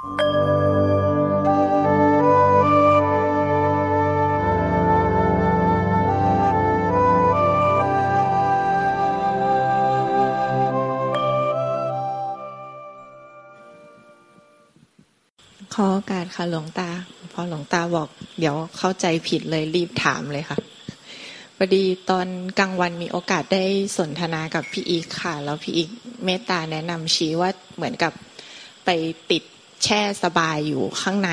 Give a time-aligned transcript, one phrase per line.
[0.00, 0.06] ขอ
[15.92, 16.90] โอกาสค่ะหลวงตา
[17.32, 18.08] พอหลวงตาบอก
[18.38, 20.58] เดี๋ยวเข้าใจผิดเลยรีบถามเลยค่ะ
[21.56, 22.26] พอดีตอน
[22.58, 23.64] กลางวันมีโอกาสได้
[23.98, 25.88] สนทนากับพี่อีกค่ะ แล้วพี่อีก
[26.24, 28.12] เมตตาแนะนำชี้ว่าเหมือนกับ
[28.84, 28.90] ไป
[29.30, 29.42] ติด
[29.84, 31.32] แช่สบายอยู่ข้างใน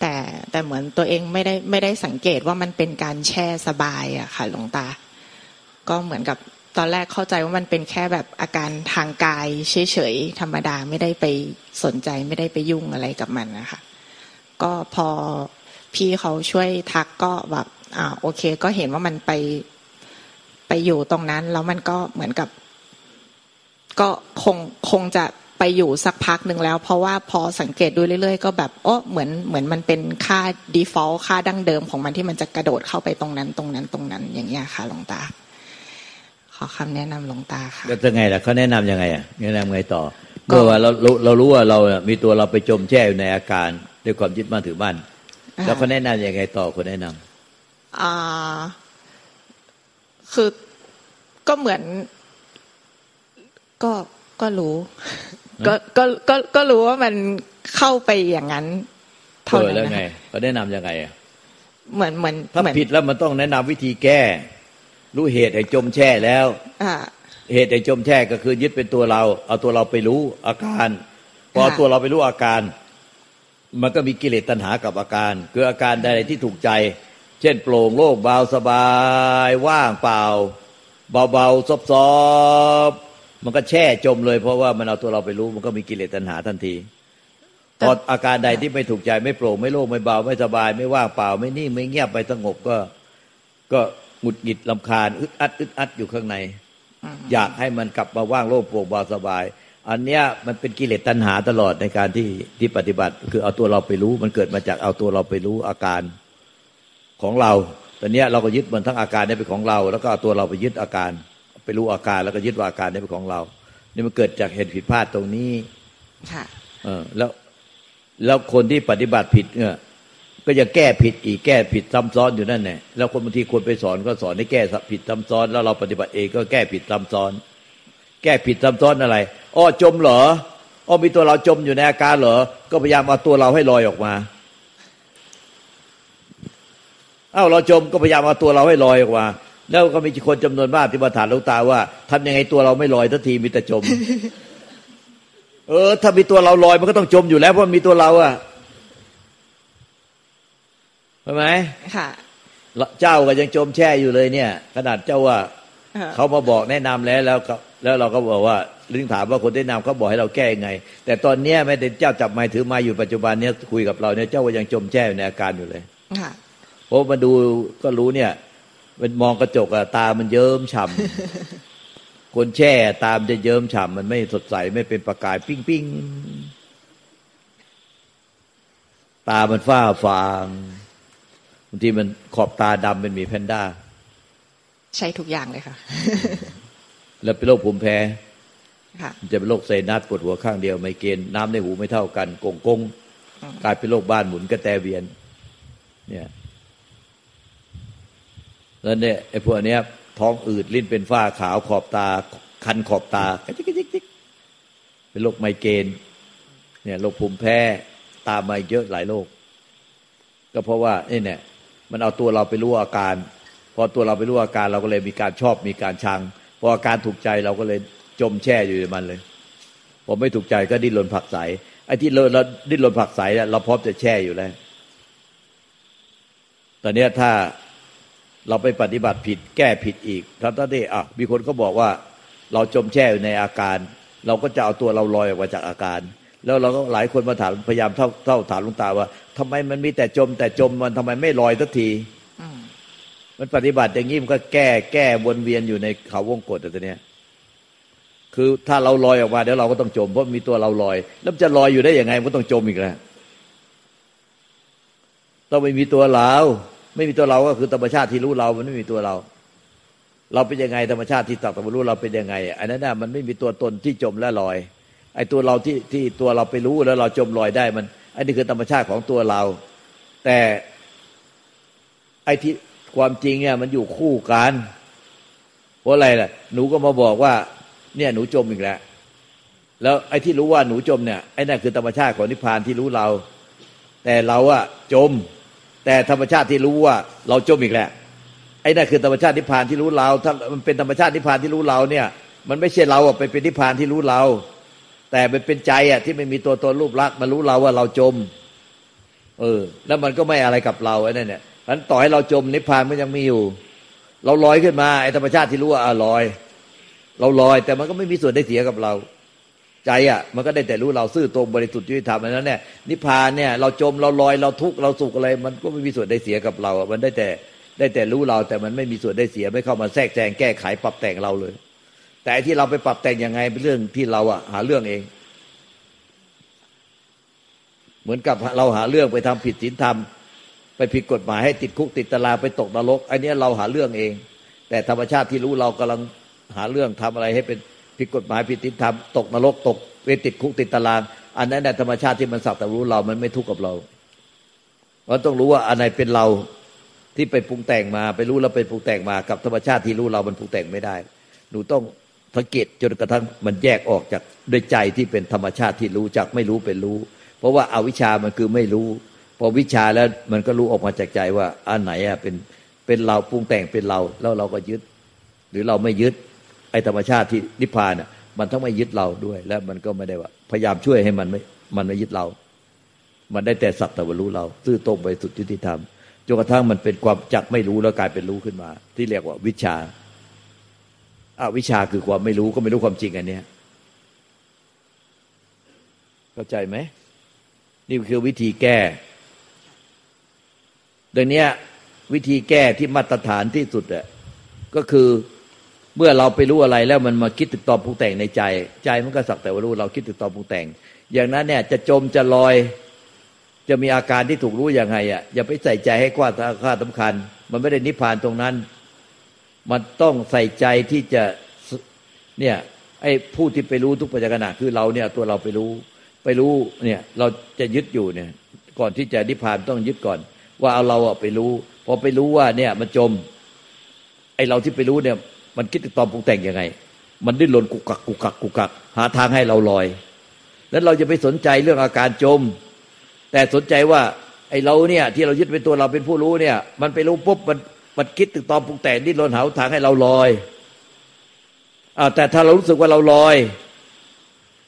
[0.00, 0.12] แต่
[0.50, 4.86] แต่เหมือนตัวเองไม่ได้ไม่ได้สังเกตว่ามันเป็นการแช่สบายอะค่ะหลวงตา
[5.88, 6.38] ก็เหมือนกับ
[6.76, 11.24] ตอนแรกเข้าใจว่ามันเป็นแค่แบบอาการทางกายเฉยๆธรรมดาไม่ได้ไป
[11.84, 13.80] สนใจไม่ได้ไปยุ่งอะไรกับมันนะคะ
[14.62, 15.08] ก็พอ
[15.94, 17.66] พี่เขาช่วยทักก็แบบ
[17.96, 19.32] อ่าโอเค ก็เห็นว่ามันไป
[20.68, 22.48] ไปอยู่ตรงนั้น แล้วมันก็เหมือนกับ
[24.00, 24.08] ก็
[24.42, 24.56] คง
[24.90, 25.24] คงจะ
[25.58, 30.40] ไปอยู่สักพักหนึ่งแล้ว เพราะว่าพอสังเกตดูเรื่อยๆ ก็แบบโอ้เหมือนเหมือนมันเป็นค่า
[30.74, 35.20] default ค่าดั้งเดิมของมันที่มันจะกระโดดเข้าไปตรงนั้นตรงนั้นตรงนั้น อย่างเงี้ยค่ะหลวงตา
[36.54, 40.02] ขอคำแนะนำหลวงตาค่ะก็จะไงล่ะเขาแนะนํำยังไงอะแนะนำไงต่อ
[40.46, 40.90] เมื่อว่าเรา
[41.24, 43.68] เรารู้ว่าเรามีตัวเราไปจมแช่อยู่ในอาการ
[44.04, 44.96] ด้วยความยึดมั่นถือมั่น
[45.64, 48.58] แล้วเขาแนะนํำยังไงต่อคนแนะนำอ่า
[50.32, 50.48] คือ
[51.48, 51.82] ก็เหมือน
[53.82, 53.92] ก็
[54.40, 54.76] ก็รู้
[55.66, 57.14] ก็ก็ก็ก็รู้ว่ามัน
[57.76, 58.66] เข้าไปอย่างนั้น
[59.46, 61.12] เท่านั้นแล้วไงเขาแนะนํำยังไงอะ
[61.94, 64.20] เหมือนเหมือนถ้าผิดแล้วมันต้องแนะนำวิธีแก้
[65.16, 66.46] รู้เหตุให้จมแช่แล้ว
[67.54, 70.88] เหตุให้จมแช่ก็คือยึดเป็นตัวเรา เอาตัวเราไปรู้อาการ
[71.54, 72.60] พอตัวเราไปรู้อาการ
[73.82, 76.70] มันก็มีกิเลสตัณหากับอาการ คืออาการใดที่ถูกใจ
[77.40, 78.88] เช่น โปร่งโล่งเบาสบา
[79.48, 80.22] ย ว่างเปล่า
[81.32, 82.10] เบาๆซอ
[82.90, 83.05] บๆ
[83.44, 86.74] มันก็แช่จมเลย เพราะว่ามันเอาตัวเราไปรู้มันก็มีกิเลสตัณหาทันที
[87.80, 92.76] พออาการใดที่ไม่ถูกใจไม่โปร่งไม่โล่งไม่เบา ไม่สบาย ไม่ว่างเปล่า ไม่นิ่งไม่เงียบไปสงบก็
[93.72, 93.80] ก็
[94.20, 96.36] หงุดหงิดลำคาญอึดอัดอึดอัดอยู่ข้างใน
[97.32, 99.44] อยากให้มันกลับมาว่างโล่งโปร่งเบาสบาย
[99.88, 106.02] อันเนี้ยมันเป็นกิเลสตัณหาตลอดในการที่ที่ปฏิบัติ คือเอาตัวเราไปรู้ มันเกิดมาจากเอาตัวเราไปรู้อาการ
[107.22, 107.52] ของเรา
[108.00, 111.10] ตอนนี้เราก็ยึดมันทั้งอาการนี้เป็นของเรา แล้วก็เอาตัวเราไปยึดอาการ
[111.66, 113.40] ไปรู้อาการแล้วก็ยึดว่าอาการนี้เป็นของเรา
[113.94, 115.52] นี่มันเกิดจากเหตุผิดพลาดตรงนี้
[116.32, 116.44] ค่ะ
[116.84, 117.30] เออแล้ว
[118.26, 119.76] แล้วคนที่ปฏิบัติผิดเนี่ย
[120.46, 124.60] ก็ยังแก้ผิดอีกแก้ผิดซ้ำซ้อนอยู่นั่นแหละแล้วคนบางทีคนไปสอนก็สอนให้แก้
[124.90, 127.32] ผิดซ้ำซ้อน แล้วเราปฏิบัติเองก็แก้ผิดซ้ำซ้อน
[128.24, 129.16] แก้ผิดซ้ำซ้อนอะไร
[129.56, 130.20] อ้อจมเหรอ
[130.88, 132.36] อ้อมีตัวเราจมอยู่ในอาการเหรอ
[132.70, 134.12] ก็พยายามเอาตัวเราให้ลอยออกมา
[137.34, 139.26] เอ้าเราจมก็พยายามเอาตัวเราให้ลอยออกมา
[139.70, 143.82] แล้วก็มีคนจำนวนมากที่มาถามลูกตาว่าทำยังไงตัวเราไม่ลอยทันทีมีแต่จม
[145.68, 148.34] เออ ถ้ามีตัวเราลอยมันก็ต้องจมอยู่แล้วเพราะมีตัวเราอะ
[151.22, 151.44] ใช่ไหม
[151.96, 152.08] ค่ะ
[153.00, 155.38] เจ้าก็ยังจมแช่อยู่เลยเนี่ย ขนาดเจ้าว่า
[156.14, 157.38] เขามาบอกแนะนำแล้วแล้ว
[157.82, 158.56] แล้วเราก็บอกว่า
[158.92, 160.70] ลึงถามว่าคนแนะนำเขาบอกให้เราแก้ยังไง
[161.04, 165.82] แต่ตอนเนี้ยแม้แต่เจ้าจับไม้ถือมาอยู่ปัจจุบันเนี้ยคุยกับเราเนี่ยเจ้าก็ยังจมแช่ในอาการอยู่เลย
[166.20, 166.30] ค่ะ
[166.86, 167.30] เพราะมาดู
[167.82, 168.30] ก็รู้เนี่ย
[169.00, 172.74] มันมองกระจกอะตามันเยิ้มฉ่ำคนแช่
[173.04, 175.84] ตามจะเยิ้มฉ่ำมันไม่สดใสไม่เป็นประกายปิ้งปิ้ง
[179.28, 180.44] ตามันฝ้าฟาง
[181.68, 183.62] บางทีมันขอบตาดำเป็นหมีแพนด้า
[184.96, 185.76] ใช่ทุกอย่างเลยค่ะ
[187.24, 187.96] แล้วเป็นโรคภูมิแพ้
[189.18, 192.80] มันจะเป็นโรคไซนัสปวดหัวข้างเดียวไมเกรนน้ำในหูไม่เท่ากันกงกง
[193.64, 195.02] กลายเป็นโรคบ้านหมุนกระแตเวียน
[196.08, 196.28] เนี่ย
[198.86, 199.80] แล้วเนี่ยไอ้พวกเนี้ย
[200.18, 202.08] ท้องอืดลิ้นเป็นฝ้าขาวขอบตา
[202.64, 203.26] คันขอบตา
[203.56, 204.04] จิกจิกจิก
[205.10, 205.86] เป็นโรคไมเกรน
[206.84, 207.58] เนี่ยโรคภูมิแพ้
[208.28, 209.26] ตามมาเยอะหลายโรค
[210.54, 211.40] ก็เพราะว่านี่เนี่ย
[211.90, 213.14] มันเอาตัวเราไปรู้อาการ
[213.74, 216.20] พอตัวเราไปรู้อาการเราก็เลยมีการชอบมีการชัง
[216.60, 217.78] พออาการถูกใจเราก็เลย
[218.20, 219.20] จมแช่อยู่ในมันเลย
[220.06, 221.38] พอไม่ถูกใจก็ดิ้นรนผักใส
[221.86, 224.52] ไอ้ที่เราเราดิ้นรนผักใส่เราพร้อมจะแช่อยู่แล้ว
[226.82, 227.30] ตอนนี้ถ้า
[228.48, 231.90] เราไปปฏิบัติผิดแก้ผิดอีกทั้งที่อะมีคนก็บอกว่า
[232.54, 233.78] เราจมแช่อยู่ในอาการ
[234.26, 236.00] เราก็จะเอาตัวเราลอยออกมาจากอาการ
[236.46, 239.06] แล้วเราก็หลายคนมาถามพยายามเท่าเท่าถามลุงตาว่า
[239.38, 241.88] ทำไมมันมีแต่จม แต่จมมันทำไมไม่ลอยสักที
[243.38, 246.98] มันปฏิบัติอย่างนี้มันก็แก้แก้วนเวียนอยู่ในเขาวงกฏแต่เนี้ย
[248.34, 252.96] คือถ้าเราลอยออกมาเดี๋ยวเราก็ต้องจมเพราะมีตัวเราลอย แล้วจะลอยอยู่ได้ยังไงมันก็ต้องจมอีกแล้ว
[255.50, 256.32] ต้องไม่มีตัวเรา
[256.96, 259.14] ไม่มีตัวเราก็คือธรรมชาติที่รู้เรา มันไม่มีตัวเรา
[260.34, 264.56] เราเป็นยังไงธรรมชาติที่ตักตรู้เราเป็นยังไงอันนั้นน่ะมันไม่มีตัวตนที่จมและลอย
[265.14, 267.84] ไอ้ตัวเราที่ที่ตัวเราไปรู้แล้วเราจมลอยได้มัน
[268.16, 269.42] อันนี้คือธรรมชาติของตัวเรา
[270.24, 270.38] แต่
[272.24, 272.54] ไอ้ที่
[272.96, 274.52] ความจริงเนี่ยมันอยู่คู่กัน
[275.80, 277.34] เพราะอะไรล่ะ หนูก็มาบอกว่า
[277.96, 278.78] เนี่ยหนูจมอีกแล้ว
[279.82, 283.06] แล้วไอ้ที่รู้ว่าหนูจมเนี่ยไอ้นั่นคือธรรมชาติของนิพพานที่รู้เรา
[284.04, 285.10] แต่เราอะจม
[285.86, 286.96] แต่ธรรมชาติที่รู้ว่า
[287.28, 287.88] เราจมอีกแล้ว
[288.62, 292.06] ไอ้นั่นคือธรรมชาตินิพพานที่รู้เรา ถ้ามันเป็นธรรมชาตินิพพานที่รู้เราเนี่ย
[292.48, 294.20] มันไม่ใช่เราอะไปเป็นนิพพานที่รู้เรา
[295.12, 298.14] แต่มันเป็นใจอะที่ไม่มีตัวตนรูปลักษณ์มันรู้เราว่าเราจม
[299.40, 303.42] เออ แล้วมันก็ไม่อะไรกับเราไอ้นั่นเนี่ยนั้นต่อให้เราจมนิพพานมันยังมีอยู่
[304.24, 306.22] เราลอยขึ้นมาไอ้ธรรมชาติที่รู้ว่าลอย
[307.20, 308.92] เราลอยแต่มันก็ไม่มีส่วนได้เสียกับเรา
[309.86, 312.60] ใจอะมันก็ได้แต่รู้เราซื่อตรงบริสุทธิ์ยุติธรรมอันนั้นเนี่ย
[312.90, 317.28] นิพพานเนี่ยเราจมเราลอยเราทุกข์เราสุขอะไร มันก็ไม่มีส่วนได้เสียกับเรา มันได้แต่
[317.78, 321.54] ได้แต่รู้เราแต่มันไม่มีส่วนได้เสียไม่เข้ามาแทรกแซงแก้ไขปรับแต่งเราเลย
[322.24, 325.02] แต่ที่เราไปปรับแต่งยังไงเป็นเรื่องที่เราอะหาเรื่องเอง
[328.02, 329.96] เหมือนกับเราหาเรื่องไปทำผิดศีลธรรม
[330.76, 334.12] ไปผิดกฎหมายให้ติดคุกติดตารางไปตกนรกอันนี้เราหาเรื่องเอง
[334.68, 336.00] แต่ธรรมชาติที่รู้เรากำลัง
[336.56, 337.58] หาเรื่องทำอะไรให้เป็น
[337.98, 341.00] ผิดกฎหมายผิดศีลธรรมตกนรกตกไปติดคุกติดตาราง
[341.38, 343.72] อันนั้นแหละธรรมชาติที่มันสักแต่รู้เรามันไม่ทุกข์กับเรา
[345.06, 346.26] เราต้องรู้ว่าอันไหนเป็นเรา
[347.16, 350.96] ที่ไปปรุงแต่งมา ไปรู้แล้วไปปรุงแต่งมากับธรรมชาติที่รู้เรามันปรุงแต่งไม่ได้
[351.50, 351.82] หนูต้อง
[352.36, 354.22] สังเกตจนกระทั่งมันแยกออกจาก
[354.52, 356.98] ด้วยใจที่เป็นธรรมชาติที่รู้จากไม่รู้เป็นรู้
[357.38, 358.88] เพราะว่าอาวิชามันคือไม่รู้
[359.38, 362.34] พอวิชาแล้วมันก็รู้ออกมาจากใจว่าอันไหนอะเป็น
[362.86, 364.80] เป็นเราปรุงแต่งเป็นเราแล้วเราก็ยึด
[365.50, 366.14] หรือเราไม่ยึด
[366.76, 368.08] อ้ธรรมชาติที่นิพพานอะ
[368.38, 371.40] มันต้องไม่ยึดเราด้วย แล้วมันก็ไม่ได้ว่า พยายามช่วยให้มันไม่
[371.76, 372.24] มันไม่ยึดเรา
[373.34, 375.80] มันได้แต่สักแต่ว่รู้เราซื่อตรงไปสุดยุติธรรม
[376.26, 379.76] จนกระทั่งมันเป็นความจักไม่รู้แล้วกลายเป็นรู้ขึ้นมา ที่เรียกว่าวิชา
[381.40, 383.44] อาวิชาคือความไม่รู้ก็ไม่รู้ความจริงอันเนี้ย
[386.34, 386.76] เข้าใจไหม
[387.88, 388.78] นี่คือวิธีแก้
[391.16, 391.44] ดังนี้
[392.14, 394.04] วิธีแก้ที่มาตรฐานที่สุดอะ
[394.76, 395.08] ก็คือ
[395.96, 398.42] เมื่อเราไปรู้อะไรแล้วมันมาคิดตึกตอปรุงแต่งในใจ
[398.84, 400.66] ใจมันก็สักแต่ว่ารู้เราคิดตึกตอปรุงแต่ง
[401.12, 402.54] อย่างนั้นเนี่ยจะจมจะลอย
[403.68, 406.28] จะมีอาการที่ถูกรู้ยังไงอะอย่าไปใส่ใจให้กว่า
[406.64, 407.12] ค่าสำคัญ
[407.50, 408.54] มันไม่ได้นิพพานตรงนั้น
[409.70, 411.22] มันต้องใส่ใจที่จะ
[412.40, 412.56] เนี่ย
[413.02, 415.70] ไอ้ผู้ที่ไปรู้ทุกปัจจุบันคือเราเนี่ยตัวเราไปรู้
[416.24, 416.52] ไปรู้
[416.84, 417.26] เนี่ยเรา
[417.60, 418.28] จะยึดอยู่เนี่ย
[418.78, 420.18] ก่อนที่จะนิพพานต้องยึดก่อน
[420.62, 421.52] ว่าเอาเราอะไปรู้
[421.86, 423.10] พอไปรู้ว่าเนี่ยมันจม
[424.36, 425.16] ไอเราที่ไปรู้เนี่ย
[425.56, 426.62] มันคิดตอมปรุงแต่งยังไง
[427.26, 429.86] มันดิ้นรนกุกกักกุกกักกุกกักหาทางให้เราลอย
[430.70, 432.40] แล้วเราจะไปสนใจเรื่องอาการจม
[433.32, 434.00] แต่สนใจว่า
[434.50, 437.58] ไอ้เราเนี่ย ที่เรายึดเป็นตัวเราเป็นผู้รู้เนี่ย มันไปรู้ปุ๊บมัน
[437.98, 440.28] มันคิดตึกตอมปรุงแต่งดิ้นรนหาทางให้เราลอย
[441.98, 443.36] อ่าแต่ถ้าเรารู้สึกว่าเราลอย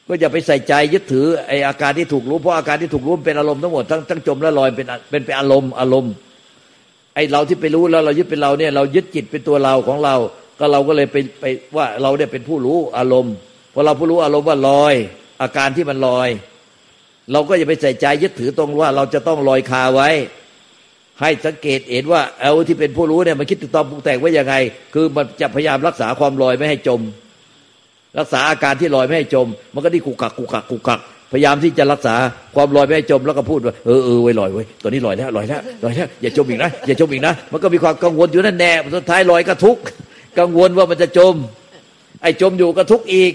[0.09, 6.13] ก็อย่าไปใส่ใจยึดถือไออาการที่ถูกรู้เพราะอาการที่ถูกรู้เป็นอารมณ์ทั้งหมดทั้งทั้งจมและลอยเป็นเป็นเป็นอารมณ์อารมณ์
[7.15, 10.17] ไอเราที่ไปรู้แล้วเรายึดเป็นเราเนี่ย เรายึดจิตเป็นตัวเราของเรา
[10.59, 11.45] ก็เราก็เลยไปไป
[11.77, 13.35] ว่าเราเนี่ยเป็นผู้รู้อารมณ์
[13.75, 14.95] พอเราผู้รู้อารมณ์ว่าลอย
[15.43, 16.29] อาการที่มันลอย
[17.33, 20.09] เราก็อย่าไปใส่ใจยึดถือตรงว่า เราจะต้องลอยคาไว้
[21.21, 24.55] ให้สังเกตเห็นว่าเอาที่เป็นผู้รู้เนี่ยมันคิดติดต่อปรุงแต่งไว้ยังไง
[24.95, 27.01] คือมันจะพยายามรักษาความลอยไม่ให้จม
[28.19, 31.01] รักษาอาการที่ลอยไม่ให้จม มันก็ที่กุกกักกุกกักกุกกัก
[31.33, 32.15] พยายามที่จะรักษา
[32.55, 39.77] ความลอยไม่ให้จมแล้วก็พูดว่าเออเออไว้ลอยไว้ตัวนี้ลอยแล้วลอยแล้วลอยแล้วอย่าจมอีกนะอย่าจมอีกนะ มันก็มีความกังวลอยู่นั่นแน่สุดท้ายลอยก็ทุก
[40.39, 41.35] กังวลว่ามันจะจม
[42.23, 43.33] ไอ้จมอยู่ก็ทุกอีก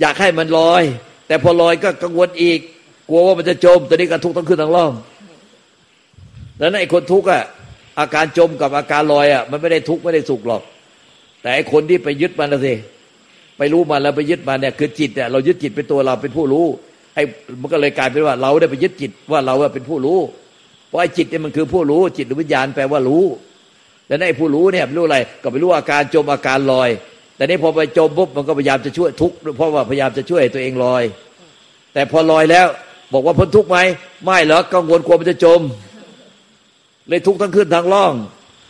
[0.00, 0.82] อยากให้มันลอย
[1.26, 2.58] แต่พอลอยก็กังวลอีก
[3.08, 4.92] กลัวว่ามันจะจมตัวนี้ก็ทุกต้องขึ้นทั้งล่อง
[6.58, 7.42] แล้วไอ้คนทุกข์อะ
[8.00, 10.62] อาการจมกับอาการลอยอะมันไม่ได้ทุกข์ไม่ได้สุขหรอก
[11.40, 12.74] แต่ไอ้คนที่ไปยึดมันนะสิ
[13.58, 16.66] ไปรู้มันแล้วไปยึดมันเนี่ยคือจิตเนี่ยเรายึดจิตเป็นตัวเราเป็นผู้รู้
[17.14, 17.22] ไอ้
[17.60, 20.18] มันก็เลยกลายเป็นว่าเราได้ไปยึดจิตว่าเราเป็นผู้รู้
[20.88, 23.24] เพราะไอ้จิตเนี่ยมันคือผู้รู้จิตหรือวิญญาณแปลว่ารู้
[24.06, 26.90] แล้วไอ้ผู้รู้เนี่ยรู้อะไรก็ไปรู้อาการจมอาการลอย
[27.36, 31.02] แต่นี่พอไปจมปุ๊บมันก็พยายามจะช่วยทุกข์เพราะว่าพยายามจะช่วยตัวเองลอย
[31.94, 32.66] แต่พอลอยแล้ว
[33.12, 33.78] บอกว่าพ้นทุกข์ไหม
[34.24, 35.60] ไม่หรอกกังวลกลัวมันจะจม
[37.08, 38.14] เลยทุกข์ทั้งขึ้นทั้งล่อง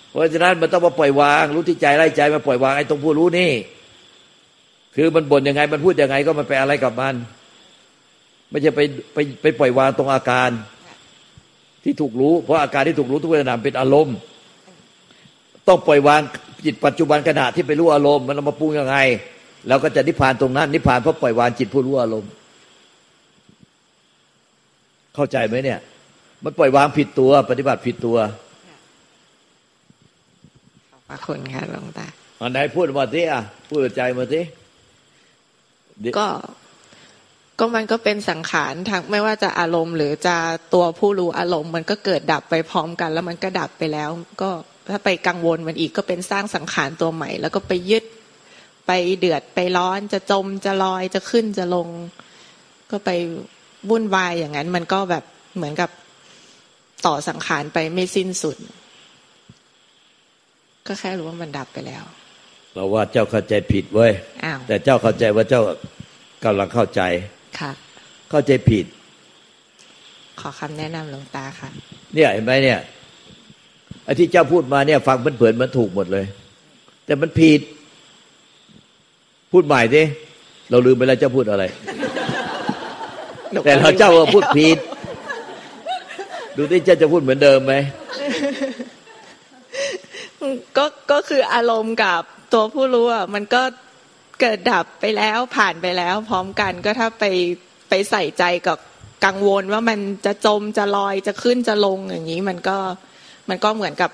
[0.09, 3.53] เพราะฉะนั้นมันต้องมาปล่อยวาง รู้ที่ใจไล่ใจมาปล่อยวางไอ้ตรงผู้รู้นี่
[4.95, 7.15] คือมันบ่นยังไงมันพูดยังไงก็มันไปอะไรกับมัน
[8.51, 8.81] ไม่ใช่ไป
[9.15, 10.51] ไปไปปล่อยวางตรงอาการ
[11.85, 14.17] ที่ถูกรู้ เพราะอาการที่ถูกรู้ทุกเวลาเป็นอารมณ์
[15.69, 16.21] ต้องปล่อยวาง
[16.65, 18.97] จิตปัจจุบันขณะที่ไปรู้อารมณ์มันเรามาปรุงยังไง
[19.69, 22.31] เราก็จะนิพพานตรงนั้นนิพพานเพราะปล่อยวางจิตผู้รู้อารมณ์
[25.15, 25.79] เข้าใจไหมเนี่ย
[26.45, 28.17] มันปล่อยวางผิดตัว ปฏิบัติผิดตัว
[31.09, 32.07] ขอบคุณค่ะหลวงตา
[32.41, 34.41] อันไหนพูดมาสิอะพูดใจมาสิ
[36.19, 36.27] ก็
[37.59, 40.37] ก็มันก็เป็นสังขารทั้งไม่ว่าจะอารมณ์ หรือจะ
[40.75, 44.11] ตัวผู้รู้อารมณ์ มันก็เกิดดับไปพร้อมกัน แล้วมันก็ดับไปแล้ว
[44.43, 44.51] ก็
[44.91, 48.05] ถ้าไปกังวลมันอีกก็เป็นสร้างสังขารตัวใหม่ แล้วก็ไปยึด
[48.87, 51.89] ไปเดือดไปร้อนจะจมจะลอยจะขึ้นจะลง
[52.91, 53.11] ก็ไป
[53.91, 55.25] วุ่นวายอย่างนั้น มันก็แบบ
[55.57, 55.91] เหมือนกับ
[57.07, 58.57] ต่อสังขารไปไม่สิ้นสุด
[60.87, 62.05] ก็แค่รู้ว่ามันดับไปแล้ว
[62.75, 64.13] เราว่าเจ้าเข้าใจผิดเว้ย
[64.69, 65.63] แต่เจ้าเข้าใจว่าเจ้า
[66.45, 67.03] กำลังเข้าใจ
[67.61, 67.73] ค่ะ
[68.31, 68.87] เข้าใจผิด
[70.41, 71.69] ขอคำแนะนำหลวงตาค่ะ
[72.15, 72.81] เนี่ยเห็นไหมเนี่ย
[74.07, 76.25] ไอ้ที่เจ้าพูดมาเนี่ยฟังเผินๆมันถูกหมดเลย
[77.07, 77.61] แต่มันผิด
[79.53, 80.03] พูดใหม่ดิ
[80.71, 81.65] เราลืมไปแล้วเจ้าพูดอะไร
[83.65, 84.79] แต่เราเจ้าว่าพูดผิด
[86.57, 87.75] ดูที่เจ้าจะพูดเหมือนเดิมไหม
[90.77, 92.23] ก็ก็คืออารมณ์กับ
[92.53, 93.63] ตัวผู้รู้อะมันก็
[94.41, 97.25] เกิดดับไปแล้วผ่านไปแล้ว พร้อมกันก็ถ้าไป
[97.89, 98.79] ไปใส่ใจกับ
[99.25, 102.79] กังวลว่ามันจะจมจะลอยจะขึ้นจะลงอย่างนี้มันก็
[103.49, 104.11] มันก็เหมือนกับ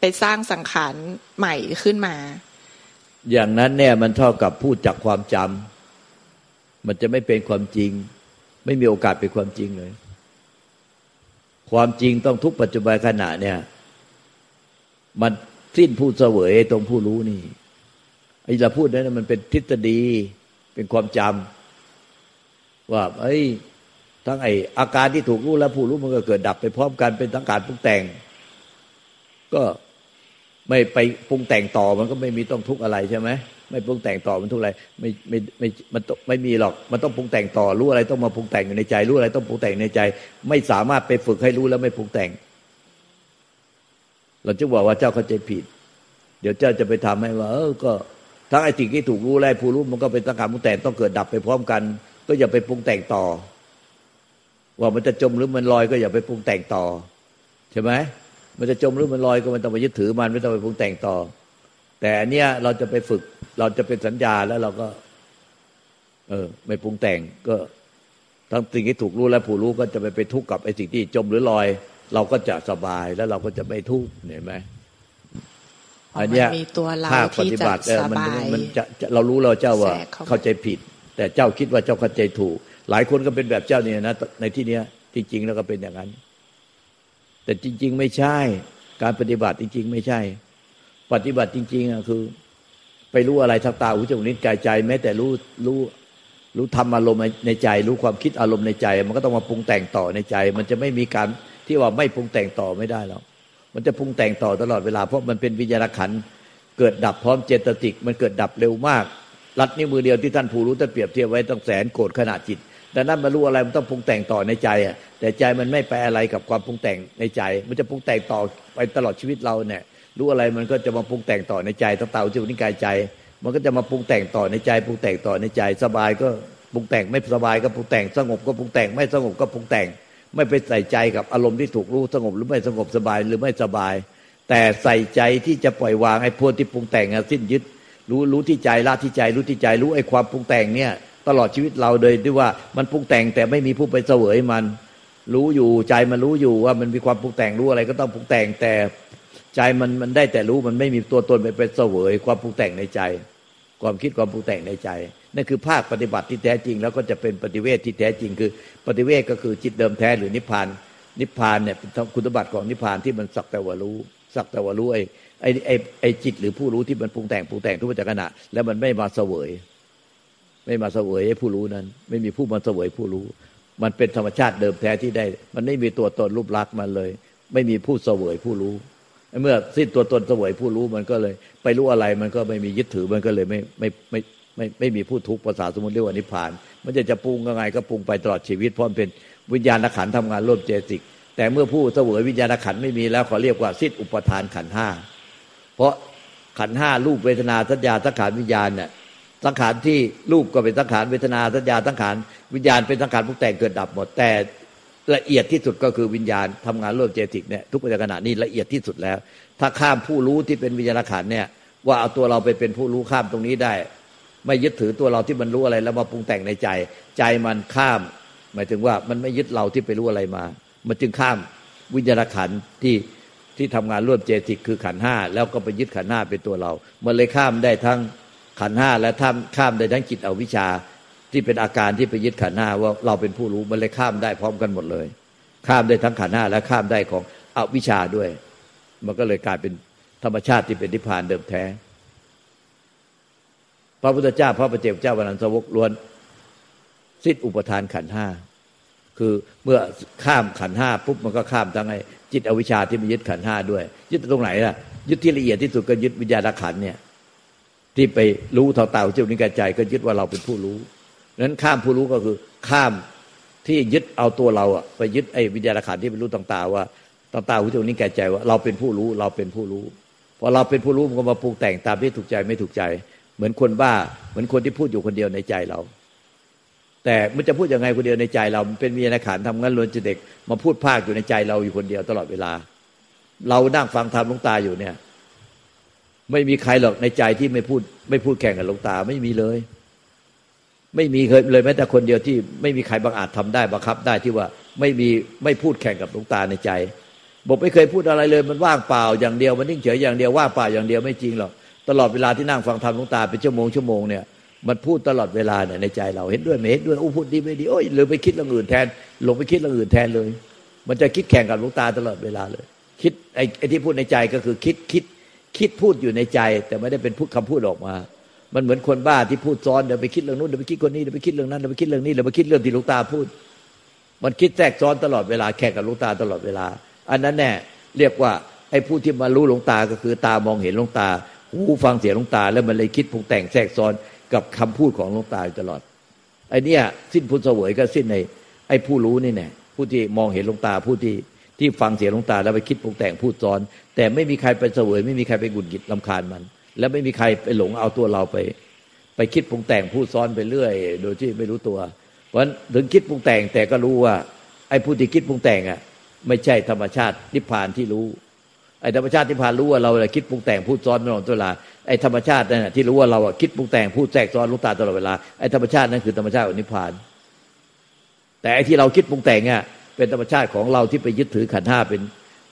[0.00, 0.94] ไปสร้างสังขาร
[1.38, 2.14] ใหม่ขึ้นมา
[3.30, 7.90] อย่างนั้นเนี่ยมันเท่ากับพูดจากความจำมันจะไม่เป็นความจริง
[8.64, 9.92] ไม่มีโอกาสเป็นความจริงเลย
[11.70, 13.58] ความจริงต้องทุกปัจจุบันขณะเนี่ย
[15.22, 15.32] มัน
[15.76, 17.40] สิ้นผู้เสวยตรงผู้รู้นี่
[18.44, 20.00] ไอ้เราพูดนั้นมันเป็นทฤษฎี
[20.74, 23.34] เป็นความจำว่าไอ้
[24.26, 28.02] ทั้งไอ้อาการที่ถูกรู้และผู้รู้มันก็เกิดดับไปพร้อมกันเป็นทั้งการปรุงแต่ง
[29.54, 29.62] ก็
[30.68, 33.30] ไม่ไปปรุงแต่งต่อมันก็ไม่มีต้องทุกข์อะไรใช่ไหม
[33.70, 40.00] ไม่ปรุงแต่งต่อมันทุกข์อะไร ไม่ไม่ไม่มันไม่มีหรอกมันต้องปรุงแต่งต่อรู้อะไรต้องมาปรุงแต่งอยู่ในใจ รู้อะไรต้องปรุงแต่งในใจ
[40.48, 42.30] ไม่สามารถไปฝึกให้รู้แล้วไม่ปรุงแต่ง
[44.44, 45.64] เราจะบอกว่าเจ้าเข้าใจผิด
[46.40, 47.92] เดี๋ยวเจ้าจะไปทำให้ว่า เออก็
[48.50, 51.82] ทั้งไอ้สิ่งที่ถูกรู้และผู้รู้มันก็เป็นสังขารปรุงแต่งต้องเกิดดับไปพร้อมกัน
[52.28, 53.24] ก็อย่าไปปรุงแต่งต่อ
[54.80, 56.84] ว่ามันจะจมหรือมันลอยก็อย่าไปปรุงแต่งต่อ
[57.72, 57.92] ใช่ไหม
[58.58, 61.16] มันจะจมหรือมันลอยก็มันต้องไปยึดถือมันไม่ต้องไปปรุงแต่งต่อ
[62.00, 63.22] แต่อันเนี้ยเราจะไปฝึก
[63.58, 64.86] เราจะเป็นสัญญาแล้วเราก็
[66.30, 67.18] เออ ไม่ปรุงแต่ง
[67.48, 67.56] ก็
[68.50, 71.66] ทั้งสิ่งที่ถูกรู้และผู้รู้ก็จะไปไปทุกข์กับไอ้สิ่งที่จมหรือลอย
[72.14, 74.54] เราก็จะสบายแล้วเราก็จะไม่ทุกข์เห็นไหม
[76.16, 77.66] อันนี้มีตัวเราที่จะ
[77.98, 78.82] สบายมันจะ
[79.14, 79.94] เรารู้เราเจ้าว่า
[80.28, 80.78] เข้าใจผิด
[81.16, 82.56] แต่เจ้าคิดว่าเจ้าเข้าใจถูก
[82.90, 84.82] หลายคนก็เป็นแบบเจ้าเนี่ยนะในที่เนี้ย
[85.14, 86.08] จริง ๆ แล้วก็เป็นอย่างนั้น
[87.44, 88.36] แต่จริง ๆ ไม่ใช่
[89.02, 90.20] การปฏิบัติจริง ๆ ไม่ใช่
[91.12, 92.22] ปฏิบัติจริง ๆอะคือ
[93.12, 95.30] ไปรู้อะไรทางตาหูจมูกนิ้วกายใจ แม้แต่รู้
[95.66, 95.78] รู้
[96.56, 101.28] รู้ทำอารมณ์ในใจ รู้ความคิดอารมณ์ในใจ มันก็ต้องมาปรุงแต่งต่อในใจ มันจะไม่มีการ
[101.66, 103.22] ที่ว่าไม่ปรุงแต่งต่อไม่ได้แล้ว
[103.74, 106.10] มันจะปรุงแต่งต่อตลอดเวลาเพราะมันเป็นวิญญาณขัน
[106.78, 109.04] เกิดดับพร้อมเจตติก มันเกิดดับเร็วมาก
[109.60, 112.58] รัดนิ้วมือเดียวที่ท่านผู้รู้ท่านเปรียบเทียบไว้ต้องแสนโกรธขนาดจิต
[112.96, 118.40] ดังนั้นมารู้อะไรมันต้องปรุงแต่งต่อในใจอะแต่ใจมันไม่ไปอะไรกับความปรุงแต่งในใจ มันจะปรุงแต่งต่อ
[118.74, 119.82] ไปตลอดชีวิตเราเนี่ย
[120.18, 122.86] รู้อะไรมันก็จะมาปรุงแต่งต่อในใจตั้งเต่าจิตนิกายใจ
[123.42, 126.28] มันก็จะมาปรุงแต่งต่อในใจปรุงแต่งต่อในใจ สบายก็
[126.74, 129.86] ปรุงแต่งไม่สบายก็ปรุงแต่งสงบก็ปรุงแต่งไม่สงบก็ปรุงแต่ง
[130.34, 133.94] ไม่ไปใส่ใจกับอารมณ์ที่ถูกรู้สงบหรือไม่สงบสบายหรือไม่สบาย
[134.48, 137.62] แต่ใส่ใจที่จะปล่อยวางไอ้พวกที่ปรุงแต่งสิ้นยึด
[138.10, 140.92] รู้รู้ที่ใจละที่ใจรู้ที่ใจรู้ไอ้ความปรุงแต่งเนี่ย
[141.28, 144.64] ตลอดชีวิตเราโดยด้วยว่ามันปรุงแต่งแต่ไม่มีผู้ไปเสวยมัน
[145.34, 148.74] รู้อยู่ใจมันรู้อยู่ว่ามันมีความปรุงแต่งรู้อะไรก็ต้องปรุงแต่งแต่
[149.56, 153.00] ใจมันมันได้แต่รู้มันไม่มีตัวตนไปเป็นเสวยความปรุงแต่งในใจ
[153.82, 154.90] ความคิดความปรุงแต่งในใจ
[155.34, 158.50] นั่นคือภาคปฏิบัติที่แท้จริง แล้วก็จะเป็นปฏิเวทที่แท้จริง คือ
[158.86, 160.66] ปฏิเวทก็คือจิตเดิมแท้หรือนิพพาน
[161.20, 163.96] นิพพานเนี่ยเป็นคุณสมบัติของนิพพานที่มันสักแต่ว่ารู้
[164.34, 165.02] สักแต่ว่ารู้ไอ้
[165.42, 169.48] ไอ้ไอ้จิตหรือผู้รู้ที่มันปรุงแต่งปรุงแต่งทุกขณะแล้วมันไม่มาเสวย
[170.66, 173.26] ไม่มาเสวยไอ้ผู้รู้นั้น ไม่มีผู้มาเสวยผู้รู้
[173.82, 177.10] มันเป็นธรรมชาติเดิมแท้ที่ได้ มันไม่มีตัวตนรูปลักษณ์มันเลย
[177.52, 178.74] ไม่มีผู้เสวยผู้รู้
[179.42, 184.20] เมื่อสิ้นตัวตนเสวยผู้รู้มันก็เลย ไปรู้อะไรมันก็ไม่มียึดถือมันก็เลยไม่ไม่ไม่
[184.56, 186.50] ไม่ไม่มีผู้ทุกข์ภาษาสมุนเรียกว่านิพพาน
[186.84, 189.08] มันจะจะปรุงยังไงก็ปรุงไปตลอดชีวิตเพราะมันเป็น
[189.52, 191.00] วิญญาณขันธ์ทำงานร่วมเจสิก
[191.36, 194.88] แต่เมื่อผู้เสวยวิญญาณขันไม่มีแล้วขาเรียกว่าสิ้นอุปทานขันห้า
[195.76, 195.92] เพราะ
[196.58, 198.90] ขันห้ารูปเวทนาสัญญาสังขารวิญญาณเนี่ย
[199.44, 199.98] สังขารที่
[200.32, 202.16] รูปก็เป็นสังขารเวทนาสัญญาสังขาร
[202.54, 204.30] วิญญาณเป็นสังขารพวกแต่งเกิดดับหมด แต่
[205.14, 209.18] ละเอียดที่สุดก็คือวิญญาณทำงานร่วมเจติกเนี่ยทุกปัจจุบันนี้ละเอียดที่สุดแล้ว
[209.60, 211.46] ถ้าข้ามผู้รู้ที่เป็นวิญญาณขันเนี่ย
[211.86, 213.74] ว่าเอาตัวเราไปเป็นผู้รู้ข้ามตรงนี้ได้
[214.46, 216.68] ไม่ยึดถือตัวเราที่มันรู้อะไร แล้วมาปรุงแต่งในใจ
[217.18, 218.00] ใจมันข้าม
[218.54, 220.44] หมายถึงว่ามันไม่ยึดเราที่ไปรู้อะไรมา
[220.88, 221.38] มันจึงข้าม
[221.94, 222.50] วิญญาณขัน
[222.82, 222.94] ที่
[223.56, 226.72] ที่ทำงานร่วมเจติกคือขันห้าแล้วก็ไปยึดขันห้าเป็นตัวเรา
[227.04, 227.98] มันเลยข้ามได้ทั้ง
[228.60, 230.66] ขันห้าและท่ามข้ามได้ทั้งจิตอวิชชา
[231.32, 235.06] ที่เป็นอาการที่ไปยึดขันห้าว่าเราเป็นผู้รู้มันเลยข้ามได้พร้อมกันหมดเลย
[235.68, 237.22] ข้ามได้ทั้งขันห้าและข้ามได้ของ
[237.56, 238.28] อวิชชาด้วย
[239.06, 239.72] มันก็เลยกลายเป็น
[240.24, 241.62] ธรรมชาติที่เป็นนิพพานเดิมแท้
[244.02, 245.90] พระพุทธเจ้า พระประเจ้าเจ้าวันนันสวกล้วน
[247.24, 248.26] สิ้นอุปทานขันห้า
[249.18, 249.32] คือ
[249.64, 249.78] เมื่อ
[250.24, 251.98] ข้ามขันห้าปุ๊บมันก็ข้ามทั้งไอ้
[252.32, 253.82] จิตอวิชชาที่มันยึดขันห้าด้วย
[254.12, 254.74] ยึดตรงไหนล่ะ
[255.10, 256.96] ยึดที่ละเอียดที่สุดก็ยึดวิญญาณขันเนี่ย
[257.96, 258.18] ที่ไป
[258.56, 260.76] รู้เท่าเต่าเจ้านิกายใจ ก็ยึดว่าเราเป็นผู้รู้
[261.40, 262.36] นั้นข้ามผู้รู้ก็คือ
[262.68, 262.92] ข้าม
[263.66, 266.84] ที่ยึดเอาตัวเราอะไปยึดไอ้วิญญาณขันที่เป็นรู้ต่างๆว่า
[267.34, 269.84] ต่างๆวิจารณิกายใจว่าเราเป็นผู้รู้เราเป็นผู้รู้
[270.40, 272.82] พอเราเป็นผู้รู้มันก็มาปรุงแต่งตามที่ถูกใจไม่ถูกใจ
[273.36, 273.92] เหมือนคนบ้า
[274.30, 275.80] เหมือนคนที่พูดอยู่คนเดียวในใจเรา
[277.04, 280.16] แต่มันจะพูดยังไงคนเดียวในใจเราเป็นวิญญาณขันทำงั้นล้วนจะเด็ก
[280.50, 282.52] มาพูดภาคอยู่ในใจเราอยู่คนเดียวตลอดเวลา
[283.48, 284.94] เรานั่งฟังธรรมลุงตาอยู่เนี่ย
[286.32, 289.56] ไม่มีใครหรอกในใจที่ไม่พูด ไม่พูดแข่งกับหลุงตาไม่มีเลย
[290.96, 294.46] ไม่มีเคยเลยแม้แต่คนเดียวที่ไม่มีใครบังอาจทำได้บังคับได้ที่ว่า
[294.80, 295.08] ไม่มี
[295.44, 296.70] ไม่พูดแข่งกับหลวงตาในใจ
[297.48, 301.50] บอกไม่เคยพูดอะไรเลยมันว่างเปล่าอย่างเดียวมันนิ่งเฉยอย่างเดียวว่างเปล่าอย่างเดียวไม่จริงหรอก
[301.88, 304.24] ตลอดเวลาที่นั่งฟังธรรมหลวงตาเป็นชั่วโมงชั่วโมงเนี่ย
[304.68, 308.86] มันพูดตลอดเวลาเนี่ยในใจเราเห็นด้วยไม่เห็นด้วยโอ้พูดดีไม่ดีโอ้ยหรือไปคิดเรื่องอื่นแทน
[309.26, 310.28] ลงไปคิดเรื่องอื่นแทนเลย
[310.88, 312.64] มันจะคิดแข่งกับหลวงตาตลอดเวลาเลย
[313.02, 315.04] คิดไอ้ที่พูดในใจก็คือคิดคิด
[315.58, 317.94] คิดพูดอยู่ในใจ แต่ไม่ได้เป็นพูดคำพูดออกมา
[318.54, 323.26] มันเหมือนคนบ้าที่พูดซ้อนเดี๋ยวไปคิดเรื่องนู้นเดี๋ยวไปคิดคนนี้เดี๋ยวไปคิดเรื่องนั้นเดี๋ยวไปคิดเรื่องนี้เดี๋ยวไปคิดเรื่องที่ลูกตาพูด
[324.24, 326.66] มันคิดแทรกซ้อนตลอดเวลาแข่งกับลูกตาตลอดเวลา
[327.10, 327.50] อันนั้นแน่
[327.98, 328.32] เรียกว่า
[328.70, 331.08] ไอ้ผู้ที่มารู้ลงตาก็คือตามองเห็นลงตา
[331.50, 333.92] หูฟังเสียงลงตา แล้วมันเลยคิดปรุงแต่งแทรกซ้อน
[334.32, 335.80] กับคำพูดของลงตาตลอด
[336.50, 336.76] ไอ้นี่
[337.12, 338.16] สิ้นพุทธเสวยก็สิ้นใน
[338.68, 341.14] ไอ้ผู้รู้นี่แน่ผู้ที่มองเห็นลงตาผู้ที่
[341.62, 343.60] ที่ฟังเสียงลงตาแล้วไปคิดปรุงแต่งพูดซ้อน
[343.96, 346.42] แต่ไม่มีใครไปเสวย ไม่มีใครไปกุนกิดลำคาญมัน
[346.78, 348.36] แล้วไม่มีใครไปหลงเอาตัวเราไป
[349.16, 351.78] ไปคิดปรุงแต่งพูดซ้อนไปเรื่อย โดยที่ไม่รู้ตัว
[352.28, 354.14] เพราะฉะนั้นถึงคิดปรุงแต่งแต่ก็รู้ว่า
[354.70, 355.80] ไอ้ผู้ที่คิดปรุงแต่งอะ
[356.28, 358.06] ไม่ใช่ธรรมชาตินิพพานที่รู้
[358.82, 361.50] ไอ้ธรรมชาตินิพพานรู้ว่าเราคิดปรุงแต่งพูดซ้อนตลอดเวลา
[361.88, 366.92] ไอ้ธรรมชาตินั่นที่รู้ว่าเราคิดปรุงแต่งพูดแทรกซ้อนลุกตาตลอดเวลาไอ้ธรรมชาตินั้นคือธรรมชาติของนิพพาน
[368.42, 369.64] แต่ไอ้ที่เราคิดปรุงแต่งอะ
[369.96, 372.02] เป็นธรรมชาติของเราที่ไปยึดถือขันห้าเป็น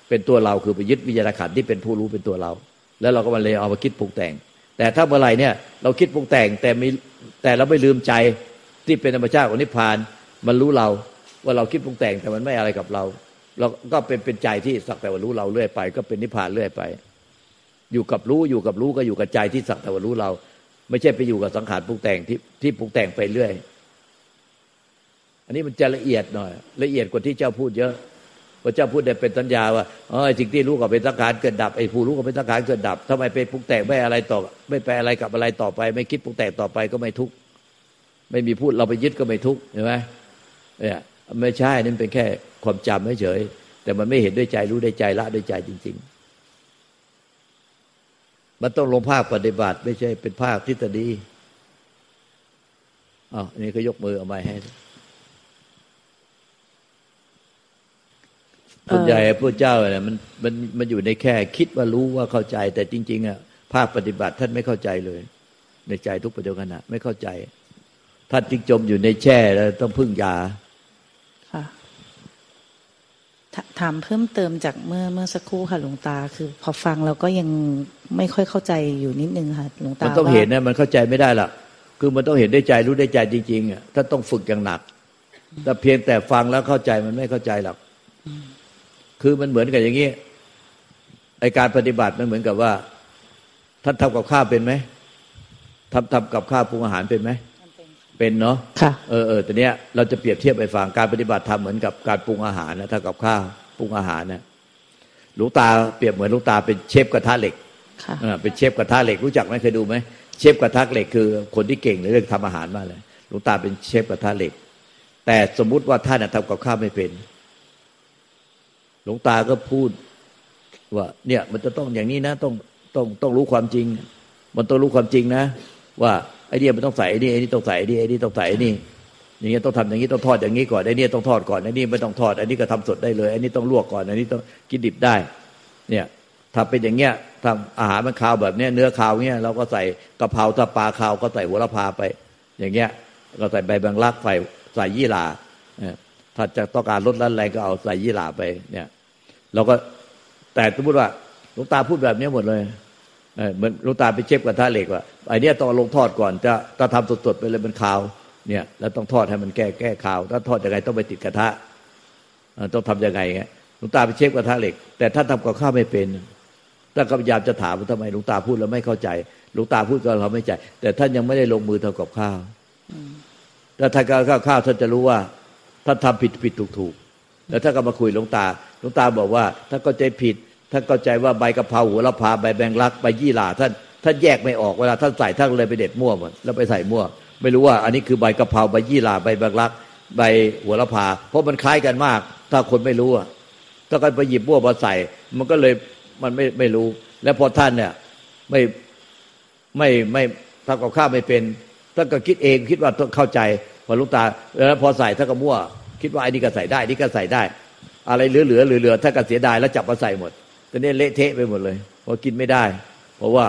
[0.08, 2.52] เป็นตัวเราคือไปยึดวิญญาณขันที่เป็นผู้รู้เป็นตัวเรา
[3.00, 4.32] แล้วเราก็มาเลยเอามาคิดปรุงแต่ง
[4.78, 6.88] แต่ถ้าเมื่อไหร่เนี่ยเราคิดปรุงแต่งแต่มี
[7.42, 8.12] แต่เราไม่ลืมใจ
[8.86, 9.96] ที่เป็นธรรมชาติของนิพพาน
[10.46, 10.88] มันรู้เรา
[11.44, 13.04] ว่าเราคิดปรุงแต่งแต่มันไม่อะไรกับเรา
[13.58, 16.82] เราก็เป็นเป็นใจที่สักแต่ว่ารู้เราเรื่อยไป ก็เป็นนิพพานเรื่อยไป
[17.92, 20.30] อยู่กับรู้อยู่กับรู้ก็อยู่กับใจที่สักแต่ว่ารู้เรา
[20.90, 23.52] ไม่ใช่ไปอยู่กับสังขารปรุงแต่งที่ที่ปรุงแต่งไปเรื่อย
[25.50, 26.50] อันนี้มันจะละเอียดหน่อย
[26.82, 27.92] ละเอียดกว่าที่เจ้าพูดเยอะ
[28.62, 34.38] พระเจ้าพูดได้เป็นสัญญาว่าอ๋อสิ่งที่รู้ก็เป็นสังขารเกิดดับไอ้ผู้รู้ก็เป็นสังขารเกิดดับทำไมไปปรุงแต่งไม่อะไรต่อ
[34.70, 37.34] ไม่ไปอะไรกับอะไรต่อไป ไม่คิดปรุงแต่งต่อไปก็ไม่ทุกข์
[38.30, 39.92] ไม่มีพูดเราไปยึดก็ไม่ทุกข์เห็นไหม
[40.80, 41.00] เนี่ย
[41.40, 42.24] ไม่ใช่นั่นเป็นแค่
[42.64, 43.40] ความจำเฉย
[43.84, 45.96] แต่มันไม่เห็นด้วยใจรู้ด้วยใจละด้วยใจจริง
[47.68, 51.08] ๆ มันต้องลงภาคปฏิบัติ ไม่ใช่เป็นภาคทฤษฎี
[53.34, 54.56] อ๋อนี่ก็ยกมือเอาไม้ให้
[58.88, 60.14] ส่วนใหญ่พระเจ้าเนี่ยมัน
[60.44, 63.38] มันมันอยู่ในแค่คิดว่ารู้ว่าเข้าใจ แต่จริง ๆอะ
[63.74, 65.20] ภาคปฏิบัติท่านไม่เข้าใจเลย
[65.88, 67.28] ในใจทุกปัจจุบันไม่เข้าใจ
[68.30, 70.34] ท่านจึงจมอยู่ในแช่แล้วต้องพึ่งยา
[71.52, 71.62] ค่ะ
[73.80, 77.48] ถามเพิ่มเติมจากเมื่อเมื่อสักครู่ค่ะหลวงตา คือ พอฟังเราก็ยัง
[78.16, 81.48] ไม่ค่อยเข้าใจอยู่นิดนึงค่ะหลวงตามันต้องเห็นนะมันเข้าใจไม่ได้ละ
[82.00, 84.80] คือมันต้องเห็นได้ใจรู้ได้ใจจริงๆอะถ้าต้องฝึกอย่างหนัก
[85.64, 87.76] แต่เพียงแต่ฟังแล้วเข้าใจมันไม่เข้าใจหรอก
[89.22, 90.08] คือมันเหมือนกับอย่างนี้
[91.40, 92.72] ไอการปฏิบัติมันเหมือนกับว่า
[93.84, 94.72] ท่านทำกับข้าวเป็นไหม
[95.92, 97.30] ทำทำกับข้าวปรุงอาหารเป็นไหม
[98.18, 103.42] เป็นเนาะค่ะเออเออแต่เนี้ยเราจะเปรียบเทียบไปฟังการปฏิบัติทำเหมือนกับการปรุงอาหารนะถ้ากับข้าว
[103.78, 104.42] ปรุงอาหารนะ
[105.36, 107.54] หลวงตาเปรียบเหมือนหลวงตาเป็นเชฟกระทะเหล็ก
[108.04, 109.94] ค่ะเป็นเชฟกระทะเหล็กรู้จักไหมเคยดูไหม
[110.38, 114.52] เชฟกระทะเหล็กคือคนที่เก่งในเรื่องทำอาหารมากเลยหลวงตาเป็นเชฟกระทะเหล็ก
[115.26, 117.10] แต่สมมุติว่าท่านทำกับข้าวไม่เป็น
[119.04, 119.90] หลวงตาก็พูด
[120.96, 122.52] ว่า เนี่ยมันจะต้องอย่างนี้นะต้อง
[122.96, 123.86] ต้องต้องรู้ความจริง
[124.56, 125.44] มันต้องรู้ความจริงนะ
[126.02, 126.12] ว่า
[126.48, 128.72] ไอ้นี่มันต้องใส่ไอ้นี่ไอ้นี่ต้องใส่ไอ้นี่ไอ้นี่ต้องใส่ไอ้นี่
[129.40, 135.14] อย่างเงี้ยต้องทำอย่างนี้ต้องทอดอย่างนี้ก่อนไอ้นี่ต้องทอดก่อนไอ้นี่ไม่ต้องทอดไอ้นี่ก็ทำสดได้เลยไอ้นี่ต้องลวกก่อนไอ้นี่ต้องกินดิบได้
[135.90, 136.04] เนี่ย
[136.54, 137.12] ถ้าเป็นอย่างเงี้ย
[137.44, 139.82] ทำอาหารมันคาวแบบเนี้ยเนื้อคาวเงี้ยเราก็ใส่
[140.20, 142.02] กะเพราถ้าปลาคาวก็ใส่หัวละพาไป
[142.60, 142.88] อย่างเงี้ย
[143.40, 144.34] ก็ใส่ใบแบงลักใส่
[144.74, 145.24] ใส่ยี่หร่า
[146.40, 148.86] ถ้าจะต้องการลดละแรงก็เอาใส่ยี่หร่าไป เนี่ย
[149.54, 149.74] เราก็
[150.54, 151.08] แต่สมมติว่า
[151.56, 152.62] ลูกตาพูดแบบนี้หมดเลย
[153.56, 158.00] เหมือนลูกตาไปเช็คกับท่าเหล็กว่าไอเนี้ยต้องลงทอดก่อน จะถ้าทำสดๆไปเลยมันขาว
[158.48, 161.48] เนี่ย แล้วต้องทอดให้มันแก้แก้ข่าว ถ้าทอดยังไงต้องไปติดกระทะ
[162.74, 163.42] ต้องทํำยังไงไง
[163.78, 166.06] หลวงตาไปเช็คกระทะเหล็ก แต่ถ้าทำกับข้าวไม่เป็น
[166.94, 169.08] ถ้าก็พยายามจะถามว่าทำไมหลวงตาพูดแล้วไม่เข้าใจ
[169.54, 172.38] หลวงตาพูดก็เราไม่ใจ แต่ท่านยังไม่ได้ลงมือทำกับข้าว
[173.78, 175.18] ถ้าท่านข้าวข้าวท่านจะรู้ว่า
[175.86, 176.94] ท่านทำผิดผิดถูกถูก
[177.48, 178.46] แล้วถ้านก็มาคุยหลวงตา
[178.80, 180.36] หลวงตาบอกว่าถ้าเข้าใจผิด
[180.72, 183.72] ท่านเข้าใจว่าใบกะเพราหัวละพาใบแบงลักใบยี่หร่าท่าน
[184.04, 187.02] ท่านแยกไม่ออกเวลาท่านใส่ท่านเลยไปเด็ดมั่วหมดแล้วไปใส่มั่ว
[187.42, 189.72] ไม่รู้ว่าอันนี้คือใบกะเพราใบยี่หร่าใบแบงลัก
[190.16, 190.22] ใบ
[190.64, 192.20] หัวละพา เพราะมันคล้ายกันมาก
[192.52, 193.26] ถ้าคนไม่รู้อะ
[193.90, 194.94] ถ้ากันไปหยิบมั่วมาใส่
[195.38, 195.72] มันก็เลย
[196.22, 196.88] มันไม่ไม่รู้
[197.24, 197.92] แล้วพอท่านเนี่ย
[198.50, 198.60] ไม่
[199.78, 200.22] ไม่ไม่
[200.66, 201.42] ทำกับข้าวไม่เป็น
[201.96, 203.40] ท่านก็คิดเองคิดว่าต้องเข้าใจ
[203.92, 204.24] พอลูกตา
[204.56, 205.56] แล้วพอใส่ท่าก็มั่ว
[206.02, 207.42] คิดว่าไอ้นี่ก็ใส่ได้นี่ก็ใส่ได้
[208.10, 210.30] อะไรเหลือเหลือเหลือถ้าก็เสียดายแล้วจับมาใส่หมด
[210.70, 212.64] ตอนนี้เละเทะไปหมดเลยพอกินไม่ได้
[213.18, 213.46] เพราะว่า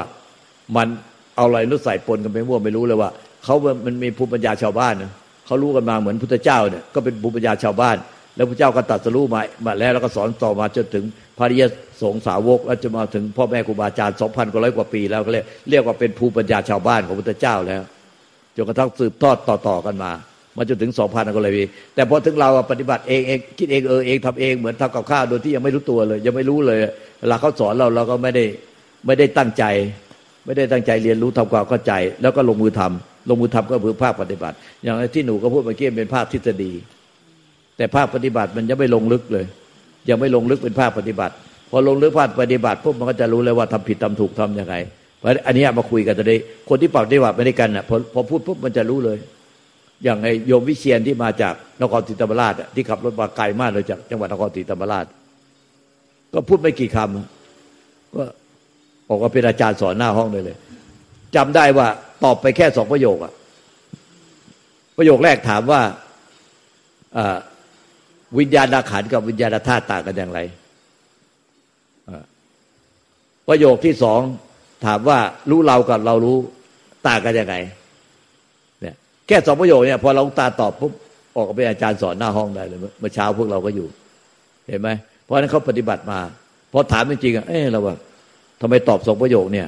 [0.75, 0.87] มัน
[1.35, 3.09] เอาอะไรรู้ใส่ปนกันไปมั่วไม่รู้เลยว่า
[3.43, 5.11] เขามันมีภูมิปัญญาชาวบ้านนะ
[5.45, 7.97] เขารู้กันมาเหมือนพุทธเจ้าเนี่ยก็เป็นภูมิปัญญาชาวบ้าน
[8.35, 11.03] แล้วพระเจ้าก็ตัดสรู้มามาแล้วแล้วก็สอนต่อมาจนถึง
[11.37, 11.63] พระริย
[12.01, 17.81] สงสาวกแล้วจะมาถึงพ่อแม่ครูบาอาจารย์สองพันกว่าร้อยกว่าปีแล้วก็เรียกเรียกว่าเป็นภูมิปัญญาชาวบ้านของพุทธเจ้าแล้ว
[18.55, 20.11] จนกระทั่งสืบทอดต่อๆกันมา
[20.57, 21.51] มาจนถึงสองพันก็เลย
[21.95, 26.79] แต่พอถึงเราปฏิบัติเองเองคิดเองเออเองทำเองเหมือนทำกับข้าวโดยที่ยังไม่รู้ตัวเลย ยังไม่รู้เลย
[27.19, 28.45] เวลาเขาสอนเราเราก็ไม่ได้
[29.05, 29.63] ไม่ได้ตั้งใจ
[30.45, 36.71] ไม่ได้ตั้งใจเรียนรู้ทำความเข้าใจ แล้วก็ลงมือทำลงมือทำก็คือภาคปฏิบัติ อย่างที่หนูก็พูดเมื่อกี้เป็นภาคทฤษฎี
[37.77, 39.45] แต่ภาคปฏิบัติมันยังไม่ลงลึกเลย
[40.09, 41.33] ยังไม่ลงลึกเป็นภาคปฏิบัติ
[41.71, 44.75] พอลงลึกภาคปฏิบัติปุ๊บมันก็จะรู้เลยว่าทำผิดทำถูกทํำยังไง
[45.19, 49.17] เพราะอันนี้มาคุยกันตอนนี้คนที่ปฏิบัติไม่ได้กันอะพอพอพูดปุ๊บมันจะรู้เลย
[50.03, 55.05] อย่างไอโยมวิเชียนที่มาจากนครศรีธรรมราชที่ขับรถมาไกลมากเลยจากจังหวัดนครศรีธรรมราช
[56.33, 58.23] ก็พูดไม่กี่คำก็
[59.09, 60.57] บอกว่าเป็นอาจารย์สอนหน้าห้องเลยเลย
[61.35, 61.87] จำได้ว่า
[62.23, 63.33] ตอบไปแค่สองประโยคอะ
[64.97, 65.81] ประโยคแรกถามว่า
[68.39, 70.39] วิญญาณขันกับวิญญาณธาตุต่างกันอย่างไร
[73.47, 74.19] ประโยคที่สอง
[74.85, 76.37] ถามว่ารู้เรากับเรารู้
[77.07, 77.55] ต่างกันยังไง
[79.31, 80.93] แค่สองประโยคเนี่ยพอเราตาตอบปุ๊บ
[81.35, 83.87] ออกเป็นอาจารย์สอนหน้าห้องได้เลยเมื่อเช้าพวกเราก็อยู่
[84.67, 84.89] เห็นไหม
[85.23, 86.19] เพราะนั้นเขาปฏิบัติมา
[86.73, 87.95] พอถามจริงๆเออเราว่า
[88.61, 89.67] ทำไมตอบสองประโยคเนี่ย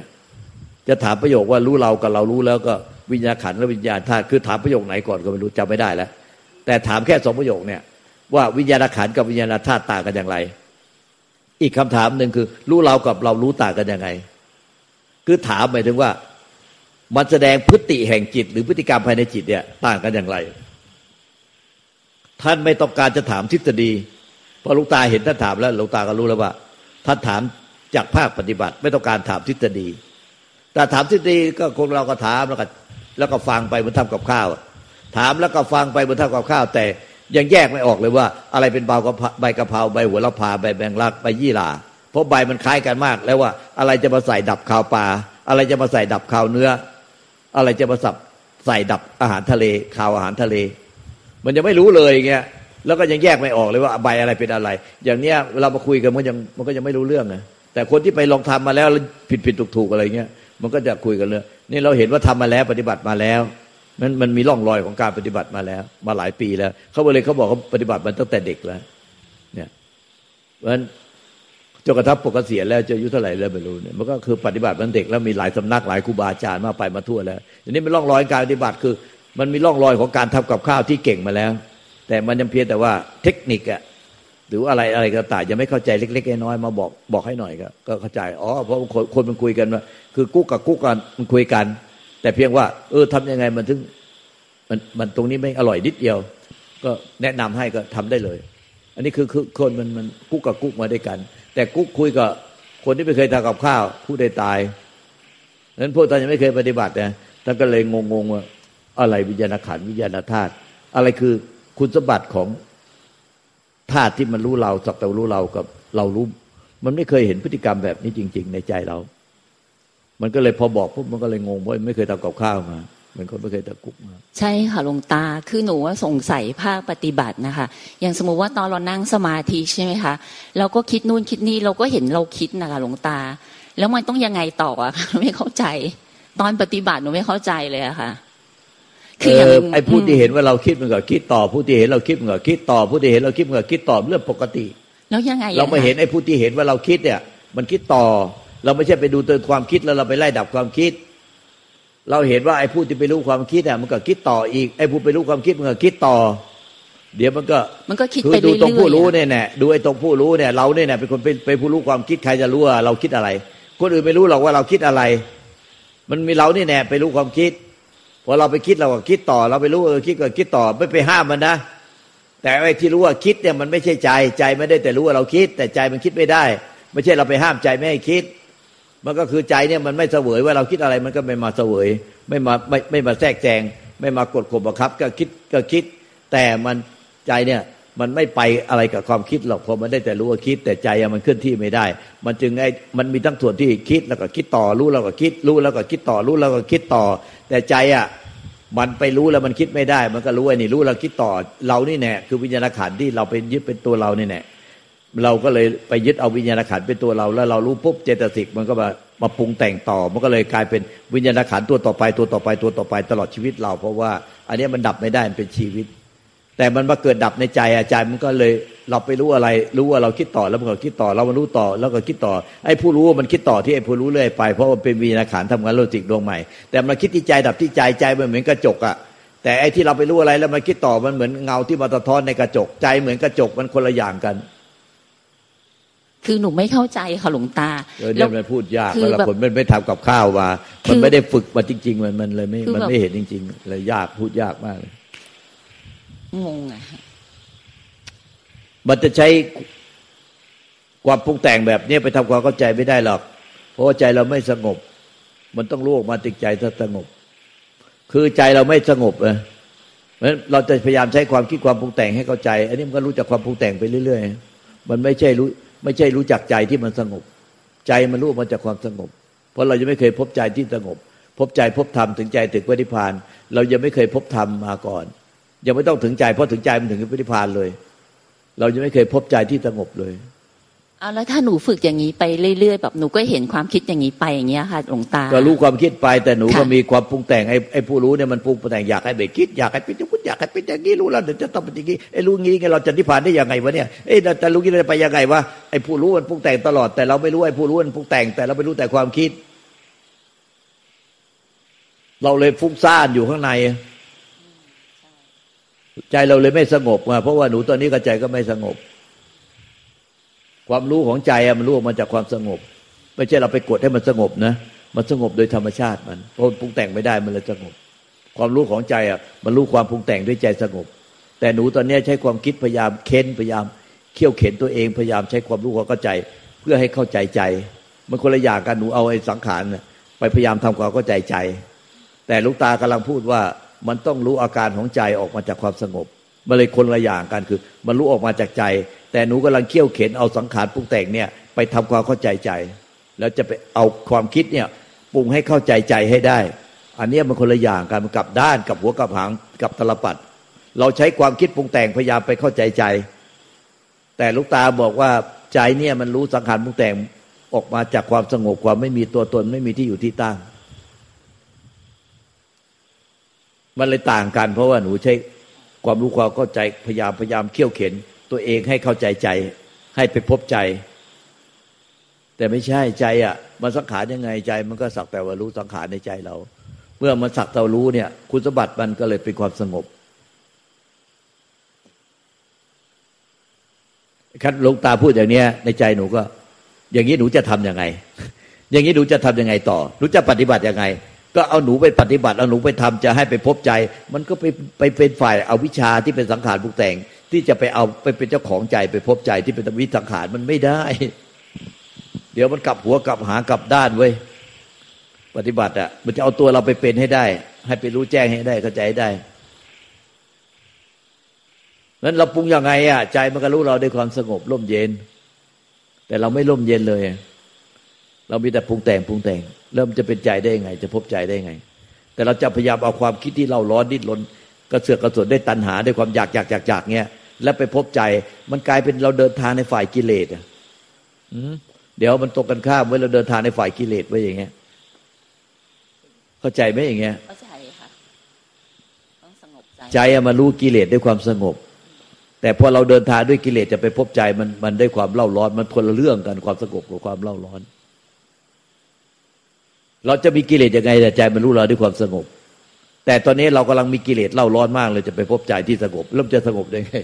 [0.88, 2.74] จะถามประโยคว่ารู้เรากับเรารู้แล้วก็
[3.12, 6.10] วิญญาณขันและวิญญาณธาตุคือถามประโยคไหนก่อนก็ไม่รู้จำไม่ได้แล้ว
[6.66, 7.80] แต่ถามแค่สองประโยคเนี่ย
[8.34, 10.36] ว่าวิญญาณขันกับวิญญาณธาตุต่างกันอย่างไร
[11.62, 14.08] อีกคำถามหนึ่งคือ รู้เรากับเรารู้ต่างกันยังไง
[15.26, 16.10] คือถามหมายถึงว่า
[17.16, 20.36] มันแสดงพฤติแห่งจิต หรือพฤติกรรมภายในจิตเนี่ยต่างกันอย่างไร
[22.42, 23.90] ท่านไม่ต้องการจะถามทฤษฎี
[24.64, 26.52] พอลูกตาเห็นท่านถามแล้วลูกตาก็รู้แล้วว่า
[27.06, 27.40] ท่านถาม
[27.94, 29.88] จากภาคปฏิบัติ ไม่ต้องการถามทฤษฎี
[30.74, 32.66] แต่ถามทฤษฎีก็คนเราก็ถามแล้วก็
[33.18, 34.46] แล้วก็ฟังไปเหมือนทำกับข้าว
[35.16, 36.84] ถามแล้วก็ฟังไปเหมือนทำกับข้าว แต่
[37.36, 41.68] ยังแยกไม่ออกเลยว่า อะไรเป็นเบากระใบกะเพราใบหัวละพาใบแบงลักใบยี่หร่า
[42.10, 45.06] เพราะใบมันคล้ายกันมาก แล้วว่าอะไรจะมาใส่ดับข่าวปลา
[45.48, 46.68] อะไรจะมาใส่ดับข่าวเนื้อ
[47.56, 48.14] อะไรจะมาสับ
[48.66, 49.64] ใส่ดับอาหารทะเล
[49.96, 50.56] ข่าวอาหารทะเล
[51.44, 52.42] มันยังไม่รู้เลยอย่างเงี้ย
[52.86, 54.68] แล้วก็ยังแยกไม่ออกเลยว่าใบอะไรเป็นอะไร
[55.04, 57.42] อย่างเนี้ยเรามาคุยกันมันยังมันก็ยังไม่รู้เรื่องนะ
[57.74, 58.88] แต่คนที่ไปลองทำมาแล้ว
[59.30, 60.28] ผิดผิดถูกถูกอะไรเงี้ย
[60.62, 63.40] มันก็จะคุยกันเลยนี่เราเห็นว่าทำมาแล้วปฏิบัติมาแล้ว
[64.00, 68.80] มันมันมีร่องรอยของการปฏิบัติมาแล้ว มาหลายปีแล้ว เขาเลยเขาบอกเขาปฏิบัติมาตั้งแต่เด็กแล้ว
[69.54, 69.68] เนี่ย
[70.58, 70.82] เพราะฉะนั้น
[71.86, 78.94] จนกระทั่งปกเสียแล้วจะอายุเท่าไหร่แล้วไม่รู้เนี่ยมันก็คือปฏิบัติมันเด็กแล้วมีหลายสำนักหลายครูบาอาจารย์มาไปมาทั่วแล้วอันนี้มันร่องรอยการปฏิบัติคือ
[79.38, 81.50] มันมีร่องรอยของการทำกับข้าวที่เก่งมาแล้ว
[82.08, 82.92] แต่มันยังเพียงแต่ว่า
[83.22, 83.80] เทคนิคอะ
[84.48, 89.82] หรืออะไรอะไรก็ตามยังไม่เข้าใจเล็กๆน้อยๆมาบอกบอกให้หน่อยก็ก็เข้าใจอ๋อเพราะคนคนมันคุยกันว่า
[90.14, 91.64] คือกุ๊กกับกุ๊กกันมันคุยกัน
[92.22, 93.78] แต่เพียงว่า เออทำยังไงมันถึง
[94.68, 96.18] มันมันตรงนี้ไม่อร่อยนิดเดียว
[96.84, 96.90] ก็
[97.22, 98.38] แนะนำให้ก็ทำได้เลย
[98.96, 101.18] อันนี้คือคือคนมันมันกุ๊กกับกุ๊กมาด้วยกัน
[101.54, 102.30] แต่กุ๊กคุยกับ
[102.84, 104.58] คนที่ไม่เคยทำกับข้าวผู้ได้ตาย
[105.78, 107.10] นั้นพวกท่านยังไม่เคยปฏิบัติเนี่ย
[107.44, 108.42] ท่านก็เลยงงๆว่า
[109.00, 110.52] อะไรวิญญาณขันวิญญาณธาตุ
[110.96, 111.34] อะไรคือ
[111.78, 112.48] คุณสมบัติของ
[113.92, 115.64] ธาตุที่มันรู้เราสักแต่รู้เรากับ
[115.96, 116.24] เรารู้
[116.84, 118.96] มันไม่เคยเห็นพฤติกรรมแบบนี้จริง ๆ ในใจเรา
[120.20, 122.78] มันก็เลยพอบอกปุ๊บมันก็เลยงงเพราไม่เคยทำกับข้าวมา
[123.16, 127.66] มือนคนไม่เคยตะกุกมาใช่ค่ะหลวงตาคือหนูว่าสงสัยภาคปฏิบัตินะคะ
[128.00, 130.14] อย่างสมมุติว่าตอนเรานั่งสมาธิใช่ไหมคะ
[130.58, 133.18] เราก็คิดนู่นคิดนี่เราก็เห็นเราคิดนะคะหลวงตา
[133.78, 135.64] แล้วมันต้องยังไงต่ออะไม่เข้าใจ
[136.40, 138.10] ตอนปฏิบัติหนูไม่เข้าใจเลยอะค่ะ
[139.22, 139.38] คือ
[139.72, 144.66] ไอ้ผู้ที่เห็นว่าเราคิดมันก็คิดต่อผู้ที่เห็นเราคิดมันก็คิดต่อผู้ที่เห็นเราคิดมันก็คิดต่อเรื่องปกติ
[145.10, 147.20] แล้วยังไงเราไม่เห็นไอ้ผู้ที่เห็นว่าเราคิดเนี่ย
[147.56, 148.04] มันคิดต่อ
[148.64, 150.92] เราไม่ใช่ไปดูเตือนความคิดแล้วเราไปไล่ดับความคิด
[152.10, 156.16] เราเห็นว่าไอ้ผู้ที่ไปรู้ความคิดอะมันก็คิดต่ออีกไอ้ผู้ไปรู้ความคิดมันก็คิดต่อ
[157.16, 163.28] เดี๋ยวมันก็มันก็คิดไปเรื่อยๆดูตรงผู้รู้เนี่ยแน่ดูไอ้ตรงผู้รู้เนี่ยเราเนี่ยเป็นคนเป็นเป็นผู้รู้ความคิดใครจะรู้ว่าเราคิดอะไร
[163.80, 165.02] คนอื่นไม่รู้หรอกว่าเราคิดอะไร
[166.10, 167.52] มันมีเรานี่แน่ไปรู้ความคิด
[168.24, 171.54] พอเราไปคิดเราก็คิดต่อ เราไปรู้เออคิดก็คิดต่อไม่ไปห้ามมันนะ
[172.42, 176.44] แต่ไอ้ที่รู้ว่าคิดเนี่ยมันไม่ใช่ใจใจไม่ได้แต่รู้ว่าเราคิด แต่ใจมันคิดไม่ได้
[176.92, 178.22] ไม่ใช่เราไปห้ามใจไม่ให้คิด
[179.06, 181.88] มันก็คือใจเนี่ยมันไม่เสวยว่าเราคิดอะไรมันก็ไม่มาเสวย
[182.28, 183.62] ไม่มาไม่ไม่มาแทรกแซง
[184.00, 185.84] ไม่มากดข่มบังคับ ก็คิดก็คิด
[186.32, 186.76] แต่มัน
[187.26, 187.60] ใจเนี่ย
[188.00, 188.40] มันไม่ไป
[188.70, 191.84] อะไรกับความคิดหรอกพอมันได้แต่รู้ว่าคิด แต่ใจมันเคลื่อนที่ไม่ได้
[192.26, 197.04] มันจึงไอ้มันมีทั้งส่วนที่คิดแล้วก็คิดต่อรู้แล้วก็คิดรู้แล้วก็คิดต่อรู้แล้วก็คิดต่อ
[197.48, 198.06] แต่ใจอะ
[198.78, 201.30] มันไปรู้แล้วมันคิดไม่ได้ มันก็รู้ไอ้นี่รู้แล้วคิดต่อ
[201.68, 204.40] เรานี่แน่คือวิญญาณขันที่เราไปยึดเป็นตัวเรานี่แน่
[205.22, 208.88] เราก็เลยไปยึดเอาวิญญาณขันเป็นตัวเรา แล้วเรารู้ปุ๊บเจตสิกมันก็มา
[209.22, 210.82] มาปรุงแต่งต่อ มันก็เลยกลายเป็น
[211.14, 214.10] วิญญาณขันตัวต่อไปตัวต่อไปตัวต่อไปตลอดชีวิตเรา เพราะว่า
[214.48, 215.86] อันนี้มันดับไม่ได้มันเป็นชีวิต
[216.58, 218.52] แต่มันมาเกิดดับในใจอาจารย์มันก็เลย
[218.90, 219.48] เราไปรู้อะไร
[219.78, 222.34] รู้ว่าเราคิดต่อแล้วมันก็คิดต่อเรามารู้ต่อแล้วก็คิดต่อ
[222.66, 226.38] ไอ้ผู้รู้มันคิดต่อที่ไอ้ผู้รู้เรื่อยไปเพราะมันเป็นวิญญาณขันทำงานโลจิกดวงใหม่
[226.70, 228.96] แต่มันคิดที่ใจดับที่ใจใจมันเหมือนกระจกอะ
[229.42, 234.34] แต่ไอ้ที่เราไปรู้อะไรแล้วมันคิดต่อมันเหมือนเงาที่มาสะท้อนในกระจกใจเหมือนกระจกมันคนละอย่างกัน
[236.26, 240.48] คือหนูไม่เข้าใจค่ะหลวงตาเออเนี่ยมันพูดยากแล้วผลมันไม่ทำกับข้าวว่า
[240.88, 244.92] มันไม่ได้ฝึกมาจริง ๆ มันมันเลยไม่มันไม่เห็นจริง ๆ เลยยากพูดยากมากเลย
[246.44, 246.82] งงอะ
[248.88, 249.28] มันจะใช้
[251.06, 253.20] ความปรุงแต่งแบบนี้ไปทำความเข้าใจไม่ได้หรอก
[253.72, 254.76] เพราะว่าใจเราไม่สงบ
[255.56, 257.06] มันต้องรู้ออกมาติดใจถ้าสงบ
[258.12, 259.36] คือใจเราไม่สงบนะ
[260.18, 264.20] เพราะเราจะพยายามใช้ความคิดความปรุงแต่งให้เข้าใจ อันนี้มันก็รู้จักความปรุงแต่งไปเรื่อย
[264.54, 265.48] ๆ มันไม่ใช่รู้
[265.84, 267.22] ไม่ใช่รู้จักใจที่มันสงบ
[267.86, 269.10] ใจมันรู้มาจากความสงบ
[269.52, 270.96] เพราะเรายังไม่เคยพบใจที่สงบ
[271.38, 273.12] พบใจพบธรรมถึงใจถึงพระนิพพาน
[273.54, 275.04] เรายังไม่เคยพบธรรมมาก่อน
[275.66, 277.68] ยังไม่ต้องถึงใจเพราะถึงใจมันถึงพระนิพพานเลย
[278.58, 280.12] เรายังไม่เคยพบใจที่สงบเลย
[281.04, 282.24] เอาแล้วถ้าหนูฝึกอย่างนี้ไป
[282.60, 295.40] เรื่อยๆแบบหนูก็เห็นความคิดอย่างนี้ไปอย่างเงี้ยค่ะหลวงตาก็รู้ความคิดไปแต่หนูก็มีความปรุงแต่งไอ้ไอ้ผู้รู้เนี่ยมันปรุงแต่งอยากให้ไปคิดอยากให้เป็นอย่างนี้อยากให้เป็นอย่างนี้รู้แล้วเดี๋ยวจะต้องเป็นอย่างนี้ไอ้รู้งี้ไงเราจะนิพพานได้ยังไงวะเนี่ยเอ้แต่รู้งี้เราจะไปยังไงวะ
[295.70, 299.30] ไอ้ผู้รู้มันปรุงแต่งตลอดแต่เราไม่รู้ไอ้ผู้รู้มันปรุงแต่งแต่เราไม่รู้แต่ความคิด
[302.22, 303.50] เราเลยฟุ้งซ่านอยู่ข้างใน
[306.10, 308.76] ใจเราเลยไม่สงบมาเพราะว่าหนูตอนนี้ก็ใจก็ไม่สงบ
[310.68, 312.58] ความรู้ของใจมันรู้มาจากความสงบ
[313.16, 314.54] ไม่ใช่เราไปกดให้มันสงบนะ
[314.96, 317.74] มันสงบโดยธรรมชาติมันเพราะปรุงแต่งไม่ได้มันเลยสงบ
[318.38, 320.86] ความรู้ของใจอะมันรู้ความปรุงแต่งด้วยใจสงบ
[321.40, 323.64] แต่หนูตอนนี้ใช้ความคิดพยายามเค้นพยายาม
[324.14, 326.10] เขี่ยวเข็นตัวเองพยายามใช้ความรู้ความเข้าใจ
[326.60, 327.40] เพื่อให้เข้าใจใจ
[328.10, 329.62] มันคนละอย่างกันหนูเอาไอ้สังขาร
[330.18, 331.36] ไปพยายามทำความเข้าใจใจ
[332.28, 333.42] แต่ลูกตากำลังพูดว่า
[333.88, 336.06] มันต้องรู้อาการของใจออกมาจากความสงบ
[336.48, 338.64] มันเลยคนละอย่างกันคือ มันรู้ออกมาจากใจ
[339.14, 342.50] แต่หนูกำลังเคี่ยวเข็นเอาสังขารปรุงแต่งเนี่ยไปทำความเข้าใจใจ
[343.18, 344.66] แล้วจะไปเอาความคิดเนี่ย
[345.14, 346.38] ปรุงให้เข้าใจใจให้ได้
[347.00, 349.30] อันนี้มันคนละอย่างกันมันกลับด้านกับหัวกับหาง
[349.62, 350.16] กับตลปัด
[350.78, 352.84] เราใช้ความคิดปรุงแต่งพยายามไปเข้าใจใจ
[354.18, 355.10] แต่ลูกตาบอกว่า
[355.54, 356.94] ใจเนี่ยมันรู้สังขารปรุงแต่ง
[357.54, 360.36] ออกมาจากความสงบความไม่มีตัวตนไม่มีที่อยู่ที่ตั้ง
[363.78, 365.14] มันเลยต่างกัน เพราะว่าหนูใช้
[365.84, 367.94] ความรู้ความเข้าใจพยายามพยายามเขี่ยวเข็น
[368.34, 369.28] ตัวเองให้เข้าใจใจ
[369.96, 370.56] ให้ไปพบใจ
[372.36, 376.36] แต่ไม่ใช่ใจอะ มันสังขารยังไงใจ มันก็สักแต่ว่ารู้สังขารในใจเรา
[376.98, 379.84] เมื่อมันสักแต่รู้เนี่ย คุณสมบัติมันก็เลยเป็นความสงบ
[384.42, 386.22] คันลงตาพูดอย่างเนี้ย ในใจหนูก็
[386.92, 387.82] อย่างนี้หนูจะทํำยังไง
[388.72, 390.84] อย่างนี้หนูจะทํำยังไงต่อหนูจะปฏิบัติยังไง
[391.36, 393.70] ก็เอาหนูไปปฏิบัติเอาหนูไปทำจะให้ไปพบใจ
[394.14, 394.44] มันก็ไป
[394.78, 396.94] ไปเป็นฝ่ายเอาวิชาที่เป็นสังขารปรุงแต่ง
[397.30, 400.82] ที่จะไปเอาไปเป็นเจ้าของใจไปพบใจที่เป็นวิสังขารมันไม่ได้
[402.34, 404.12] เดี๋ยวมันกลับหัวกลับหากลับด้านเว้ย
[405.36, 407.24] ปฏิบัติอะมันจะเอาตัวเราไปเป็นให้ได้
[407.66, 409.08] ให้ไปรู้แจ้งให้ได้เข้าใจได้
[412.04, 414.90] นั้นเราปรุงยังไงอะใจมันก็รู้เราด้วยความสงบร่มเย็น
[416.08, 417.02] แต่เราไม่ร่มเย็นเลย
[418.28, 419.40] เรามีแต่ปรุงแต่งปรุงแต่ง
[419.74, 421.52] เริ่มจะเป็นใจได้ยังไง จะพบใจได้ยังไง
[422.14, 424.20] แต่เราจะพยายามเอาความคิดที่เราร้อนดิ้นรน
[424.72, 427.08] กระเสือกกระสนได้ตัณหาด้วยความอยากอยากอยากอยากเงี้ย
[427.42, 428.00] แล้วไปพบใจ
[428.50, 430.42] มันกลายเป็นเราเดินทางในฝ่ายกิเลสอะ
[431.98, 434.50] เดี๋ยวมันตกกันข้ามไว้เราเดินทางในฝ่ายกิเลสไว้อย่างเงี้ย
[436.40, 437.48] เข้าใจไหมอย่างเงี้ยเข้าใจ
[437.78, 437.88] ค่ะ
[439.22, 439.98] ต้องสงบใจใจ
[440.28, 441.54] มารู้กิเลสด้วยความสงบ
[442.40, 447.60] แต่พอเราเดินทางด้วยกิเลสจะไปพบใจมันมันได้ความเล่าร้อน มันคนละเรื่องกันความสงบกับความเล่าร้อน
[450.06, 452.24] เราจะมีกิเลสยังไงแต่ใจมันรู้เราด้วยความสงบ
[453.06, 456.96] แต่ตอนนี้เรากำลังมีกิเลสเล่าร้อนมากเลยจะไปพบใจที่สงบเริ่มจะสงบได้ไง